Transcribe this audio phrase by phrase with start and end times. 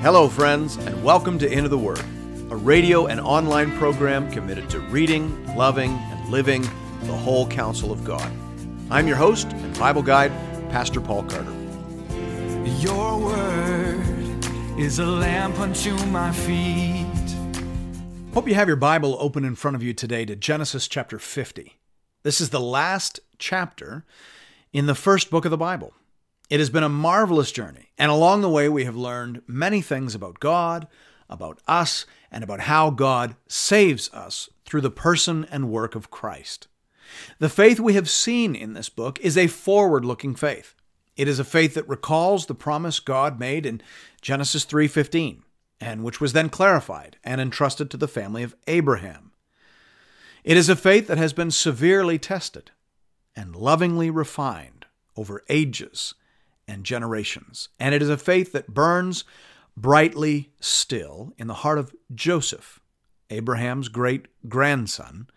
[0.00, 1.98] Hello, friends, and welcome to Into the Word,
[2.50, 6.62] a radio and online program committed to reading, loving, and living
[7.02, 8.30] the whole counsel of God.
[8.92, 10.30] I'm your host and Bible guide,
[10.70, 11.52] Pastor Paul Carter.
[12.78, 14.46] Your word
[14.78, 17.34] is a lamp unto my feet.
[18.34, 21.76] Hope you have your Bible open in front of you today to Genesis chapter 50.
[22.22, 24.04] This is the last chapter
[24.72, 25.92] in the first book of the Bible.
[26.50, 30.14] It has been a marvelous journey, and along the way, we have learned many things
[30.14, 30.88] about God,
[31.28, 36.68] about us, and about how God saves us through the person and work of Christ.
[37.38, 40.74] The faith we have seen in this book is a forward looking faith.
[41.16, 43.82] It is a faith that recalls the promise God made in
[44.22, 45.42] Genesis 3:15
[45.80, 49.32] and which was then clarified and entrusted to the family of Abraham.
[50.44, 52.70] It is a faith that has been severely tested
[53.36, 54.86] and lovingly refined
[55.16, 56.14] over ages
[56.68, 57.70] and generations.
[57.80, 59.24] And it is a faith that burns
[59.76, 62.80] brightly still in the heart of Joseph,
[63.30, 65.28] Abraham's great grandson,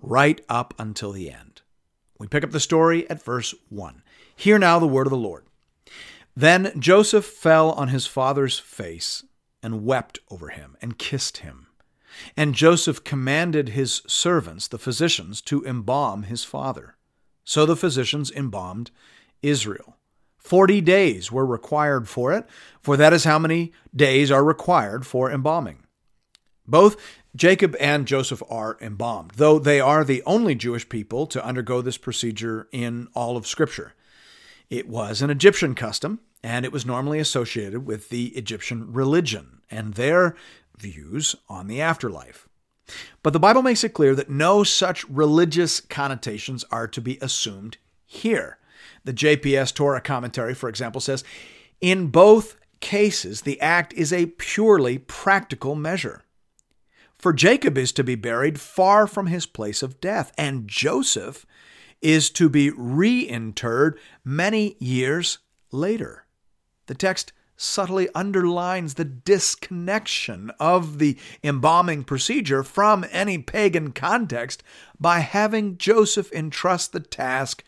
[0.00, 1.62] right up until the end.
[2.18, 4.02] We pick up the story at verse 1.
[4.36, 5.44] Hear now the word of the Lord.
[6.36, 9.24] Then Joseph fell on his father's face
[9.62, 11.68] and wept over him and kissed him.
[12.36, 16.96] And Joseph commanded his servants, the physicians, to embalm his father.
[17.44, 18.90] So the physicians embalmed
[19.42, 19.96] Israel.
[20.44, 22.46] Forty days were required for it,
[22.80, 25.78] for that is how many days are required for embalming.
[26.66, 26.96] Both
[27.34, 31.96] Jacob and Joseph are embalmed, though they are the only Jewish people to undergo this
[31.96, 33.94] procedure in all of Scripture.
[34.68, 39.94] It was an Egyptian custom, and it was normally associated with the Egyptian religion and
[39.94, 40.36] their
[40.76, 42.48] views on the afterlife.
[43.22, 47.78] But the Bible makes it clear that no such religious connotations are to be assumed
[48.04, 48.58] here.
[49.04, 51.24] The JPS Torah commentary, for example, says
[51.80, 56.22] in both cases, the act is a purely practical measure.
[57.18, 61.46] For Jacob is to be buried far from his place of death, and Joseph
[62.02, 65.38] is to be reinterred many years
[65.72, 66.26] later.
[66.86, 74.62] The text subtly underlines the disconnection of the embalming procedure from any pagan context
[75.00, 77.64] by having Joseph entrust the task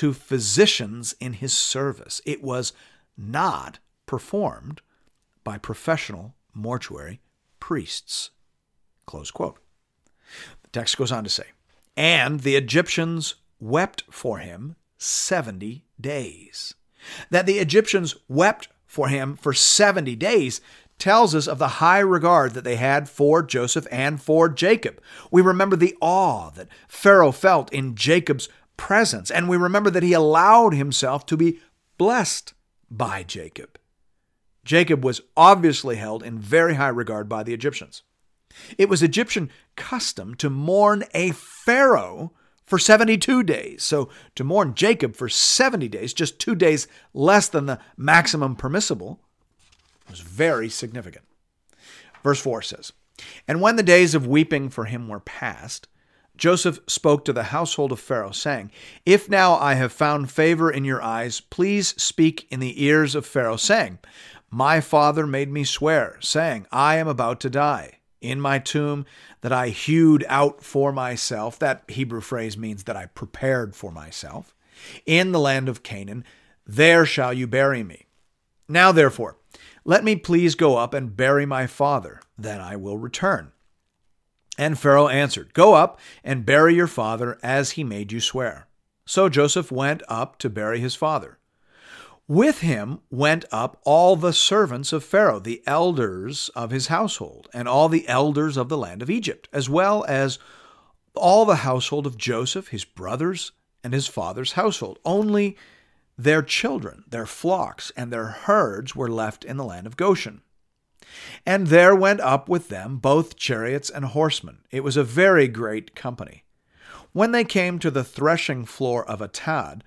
[0.00, 2.22] to physicians in his service.
[2.24, 2.72] It was
[3.18, 4.80] not performed
[5.44, 7.20] by professional mortuary
[7.58, 8.30] priests.
[9.04, 9.58] Close quote.
[10.62, 11.48] The text goes on to say,
[11.98, 16.72] And the Egyptians wept for him 70 days.
[17.28, 20.62] That the Egyptians wept for him for 70 days
[20.98, 25.02] tells us of the high regard that they had for Joseph and for Jacob.
[25.30, 28.48] We remember the awe that Pharaoh felt in Jacob's
[28.80, 31.60] presence, and we remember that he allowed himself to be
[31.98, 32.54] blessed
[32.90, 33.78] by Jacob.
[34.64, 38.02] Jacob was obviously held in very high regard by the Egyptians.
[38.78, 42.32] It was Egyptian custom to mourn a Pharaoh
[42.64, 43.82] for 72 days.
[43.82, 49.20] So to mourn Jacob for 70 days, just two days less than the maximum permissible,
[50.08, 51.26] was very significant.
[52.22, 52.92] Verse 4 says,
[53.46, 55.86] And when the days of weeping for him were past,
[56.40, 58.72] Joseph spoke to the household of Pharaoh, saying,
[59.04, 63.26] If now I have found favor in your eyes, please speak in the ears of
[63.26, 63.98] Pharaoh, saying,
[64.50, 69.04] My father made me swear, saying, I am about to die in my tomb
[69.42, 71.58] that I hewed out for myself.
[71.58, 74.54] That Hebrew phrase means that I prepared for myself.
[75.04, 76.24] In the land of Canaan,
[76.66, 78.06] there shall you bury me.
[78.66, 79.36] Now, therefore,
[79.84, 83.52] let me please go up and bury my father, then I will return.
[84.60, 88.68] And Pharaoh answered, Go up and bury your father as he made you swear.
[89.06, 91.38] So Joseph went up to bury his father.
[92.28, 97.66] With him went up all the servants of Pharaoh, the elders of his household, and
[97.66, 100.38] all the elders of the land of Egypt, as well as
[101.14, 104.98] all the household of Joseph, his brothers, and his father's household.
[105.06, 105.56] Only
[106.18, 110.42] their children, their flocks, and their herds were left in the land of Goshen.
[111.44, 114.58] And there went up with them both chariots and horsemen.
[114.70, 116.44] It was a very great company.
[117.12, 119.82] When they came to the threshing floor of Atad,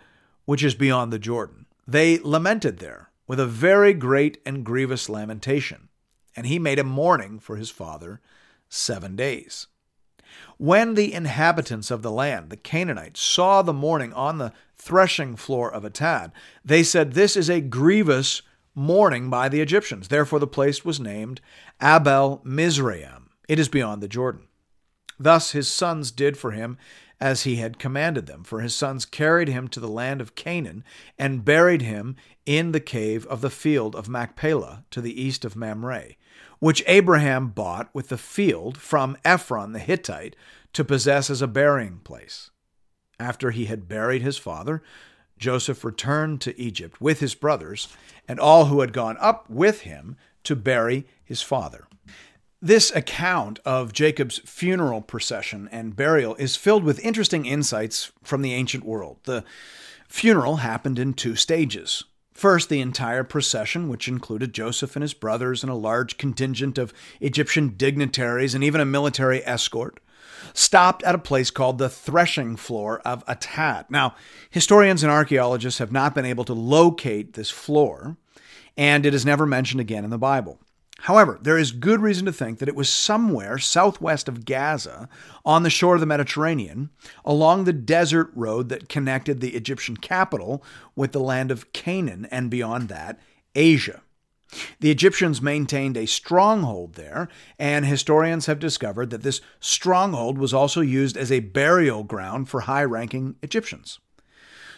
[0.46, 5.90] which is beyond the Jordan, they lamented there with a very great and grievous lamentation,
[6.36, 8.20] and he made a mourning for his father
[8.68, 9.68] seven days.
[10.58, 15.72] When the inhabitants of the land, the Canaanites, saw the mourning on the threshing floor
[15.72, 16.32] of Atad,
[16.66, 18.42] they said, This is a grievous
[18.76, 20.08] mourning by the Egyptians.
[20.08, 21.42] Therefore, the place was named
[21.82, 23.30] Abel Mizraim.
[23.48, 24.48] It is beyond the Jordan.
[25.20, 26.78] Thus his sons did for him
[27.20, 30.84] as he had commanded them, for his sons carried him to the land of Canaan
[31.18, 32.16] and buried him
[32.46, 36.16] in the cave of the field of Machpelah to the east of Mamre,
[36.60, 40.36] which Abraham bought with the field from Ephron the Hittite
[40.74, 42.50] to possess as a burying place.
[43.20, 44.84] After he had buried his father,
[45.44, 47.90] Joseph returned to Egypt with his brothers
[48.30, 51.86] and all who had gone up with him to bury his father.
[52.62, 58.54] This account of Jacob's funeral procession and burial is filled with interesting insights from the
[58.54, 59.18] ancient world.
[59.26, 59.44] The
[60.08, 62.06] funeral happened in two stages.
[62.32, 66.94] First, the entire procession, which included Joseph and his brothers and a large contingent of
[67.20, 70.00] Egyptian dignitaries and even a military escort,
[70.54, 73.86] stopped at a place called the threshing floor of Atad.
[73.90, 74.16] Now,
[74.50, 78.18] historians and archaeologists have not been able to locate this floor,
[78.78, 80.60] and it is never mentioned again in the Bible.
[81.04, 85.10] However, there is good reason to think that it was somewhere southwest of Gaza
[85.46, 86.92] on the shore of the Mediterranean,
[87.26, 90.64] along the desert road that connected the Egyptian capital
[90.96, 93.20] with the land of Canaan and beyond that,
[93.54, 94.02] Asia.
[94.80, 100.82] The Egyptians maintained a stronghold there, and historians have discovered that this stronghold was also
[100.82, 104.00] used as a burial ground for high ranking Egyptians.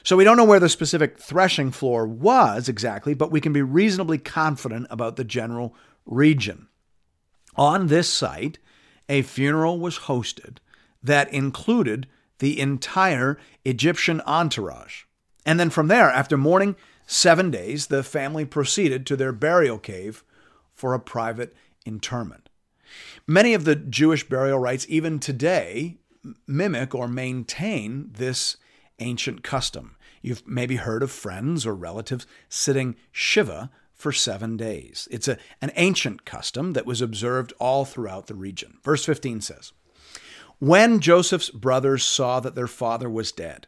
[0.04, 3.64] So we don't know where the specific threshing floor was exactly, but we can be
[3.64, 5.74] reasonably confident about the general
[6.06, 6.68] region.
[7.56, 8.60] On this site,
[9.10, 10.58] a funeral was hosted
[11.02, 12.08] that included
[12.40, 15.04] the entire Egyptian entourage.
[15.46, 20.24] And then from there, after mourning seven days, the family proceeded to their burial cave
[20.74, 21.56] for a private
[21.86, 22.50] interment.
[23.28, 25.98] Many of the Jewish burial rites, even today,
[26.48, 28.58] mimic or maintain this
[29.00, 29.96] ancient custom.
[30.22, 35.08] You've maybe heard of friends or relatives sitting Shiva for seven days.
[35.12, 38.78] It's a, an ancient custom that was observed all throughout the region.
[38.84, 39.72] Verse 15 says
[40.60, 43.68] When Joseph's brothers saw that their father was dead,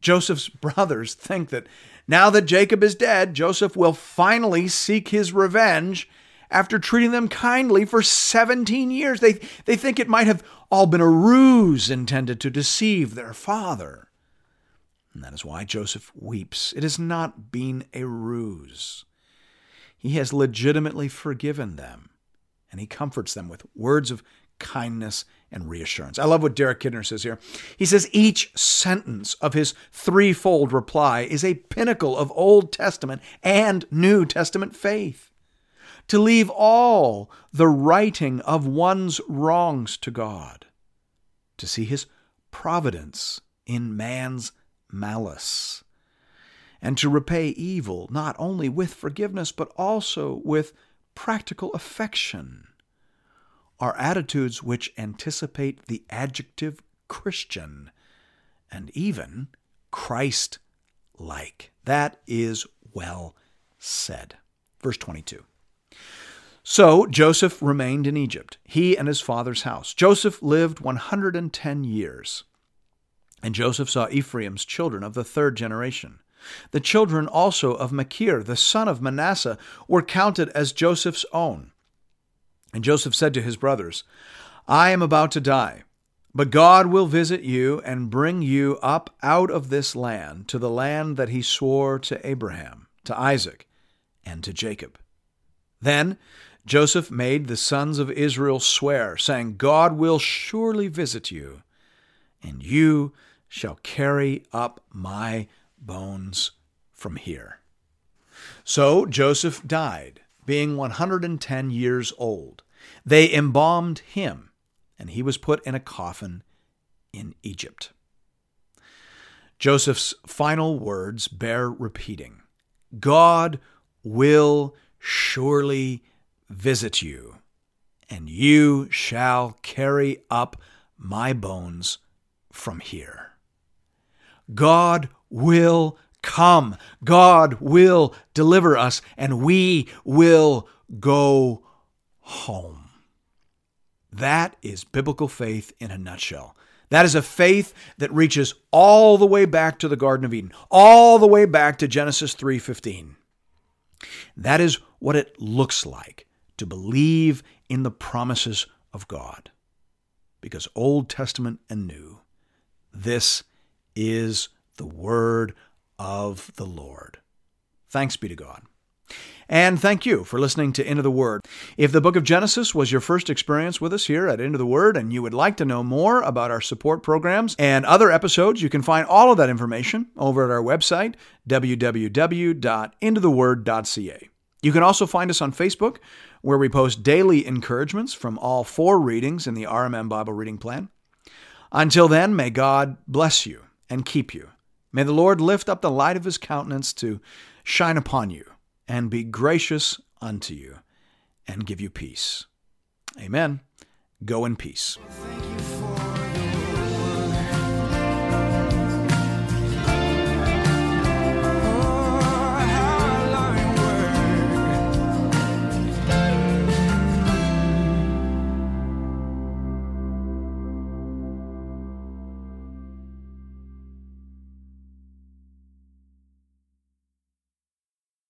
[0.00, 1.66] Joseph's brothers think that
[2.08, 6.08] now that Jacob is dead, Joseph will finally seek his revenge
[6.50, 9.20] after treating them kindly for 17 years.
[9.20, 14.08] They, they think it might have all been a ruse intended to deceive their father.
[15.12, 16.72] And that is why Joseph weeps.
[16.72, 19.04] It has not been a ruse.
[19.96, 22.10] He has legitimately forgiven them,
[22.70, 24.22] and he comforts them with words of
[24.58, 26.18] kindness and reassurance.
[26.18, 27.38] I love what Derek Kidner says here.
[27.76, 33.84] He says each sentence of his threefold reply is a pinnacle of Old Testament and
[33.90, 35.30] New Testament faith.
[36.08, 40.66] To leave all the righting of one's wrongs to God,
[41.56, 42.06] to see his
[42.50, 44.52] providence in man's
[44.90, 45.84] malice,
[46.82, 50.72] and to repay evil not only with forgiveness, but also with
[51.14, 52.66] practical affection,
[53.80, 57.90] are attitudes which anticipate the adjective Christian
[58.70, 59.48] and even
[59.90, 60.58] Christ
[61.18, 61.72] like.
[61.84, 63.34] That is well
[63.78, 64.36] said.
[64.82, 65.44] Verse 22.
[66.62, 69.94] So Joseph remained in Egypt, he and his father's house.
[69.94, 72.44] Joseph lived 110 years.
[73.42, 76.20] And Joseph saw Ephraim's children of the third generation.
[76.70, 79.58] The children also of Machir, the son of Manasseh,
[79.88, 81.72] were counted as Joseph's own.
[82.72, 84.04] And Joseph said to his brothers,
[84.68, 85.82] I am about to die,
[86.34, 90.70] but God will visit you and bring you up out of this land to the
[90.70, 93.66] land that he swore to Abraham, to Isaac,
[94.24, 94.98] and to Jacob.
[95.80, 96.18] Then
[96.66, 101.62] Joseph made the sons of Israel swear, saying, God will surely visit you,
[102.42, 103.12] and you
[103.48, 105.48] shall carry up my
[105.78, 106.52] bones
[106.92, 107.60] from here.
[108.62, 112.64] So Joseph died, being 110 years old.
[113.06, 114.50] They embalmed him,
[114.98, 116.42] and he was put in a coffin
[117.12, 117.92] in Egypt.
[119.60, 122.42] Joseph's final words bear repeating
[122.98, 123.60] God
[124.02, 126.02] will surely
[126.48, 127.36] visit you,
[128.08, 130.60] and you shall carry up
[130.98, 131.98] my bones
[132.50, 133.34] from here.
[134.52, 136.76] God will come.
[137.04, 141.64] God will deliver us, and we will go
[142.20, 142.90] home.
[144.12, 146.56] That is biblical faith in a nutshell.
[146.90, 150.52] That is a faith that reaches all the way back to the Garden of Eden,
[150.70, 153.16] all the way back to Genesis 3:15.
[154.36, 159.50] That is what it looks like to believe in the promises of God.
[160.40, 162.20] Because Old Testament and New,
[162.92, 163.44] this
[163.94, 165.54] is the word
[166.00, 167.18] of the Lord.
[167.90, 168.62] Thanks be to God.
[169.48, 171.40] And thank you for listening to Into the Word.
[171.76, 174.64] If the book of Genesis was your first experience with us here at Into the
[174.64, 178.62] Word and you would like to know more about our support programs and other episodes,
[178.62, 181.14] you can find all of that information over at our website,
[181.48, 184.28] www.intotheword.ca.
[184.62, 185.96] You can also find us on Facebook,
[186.42, 190.88] where we post daily encouragements from all four readings in the RMM Bible Reading Plan.
[191.72, 194.48] Until then, may God bless you and keep you.
[194.92, 197.20] May the Lord lift up the light of his countenance to
[197.62, 198.44] shine upon you
[198.88, 200.78] and be gracious unto you
[201.46, 202.46] and give you peace.
[203.18, 203.60] Amen.
[204.24, 204.98] Go in peace.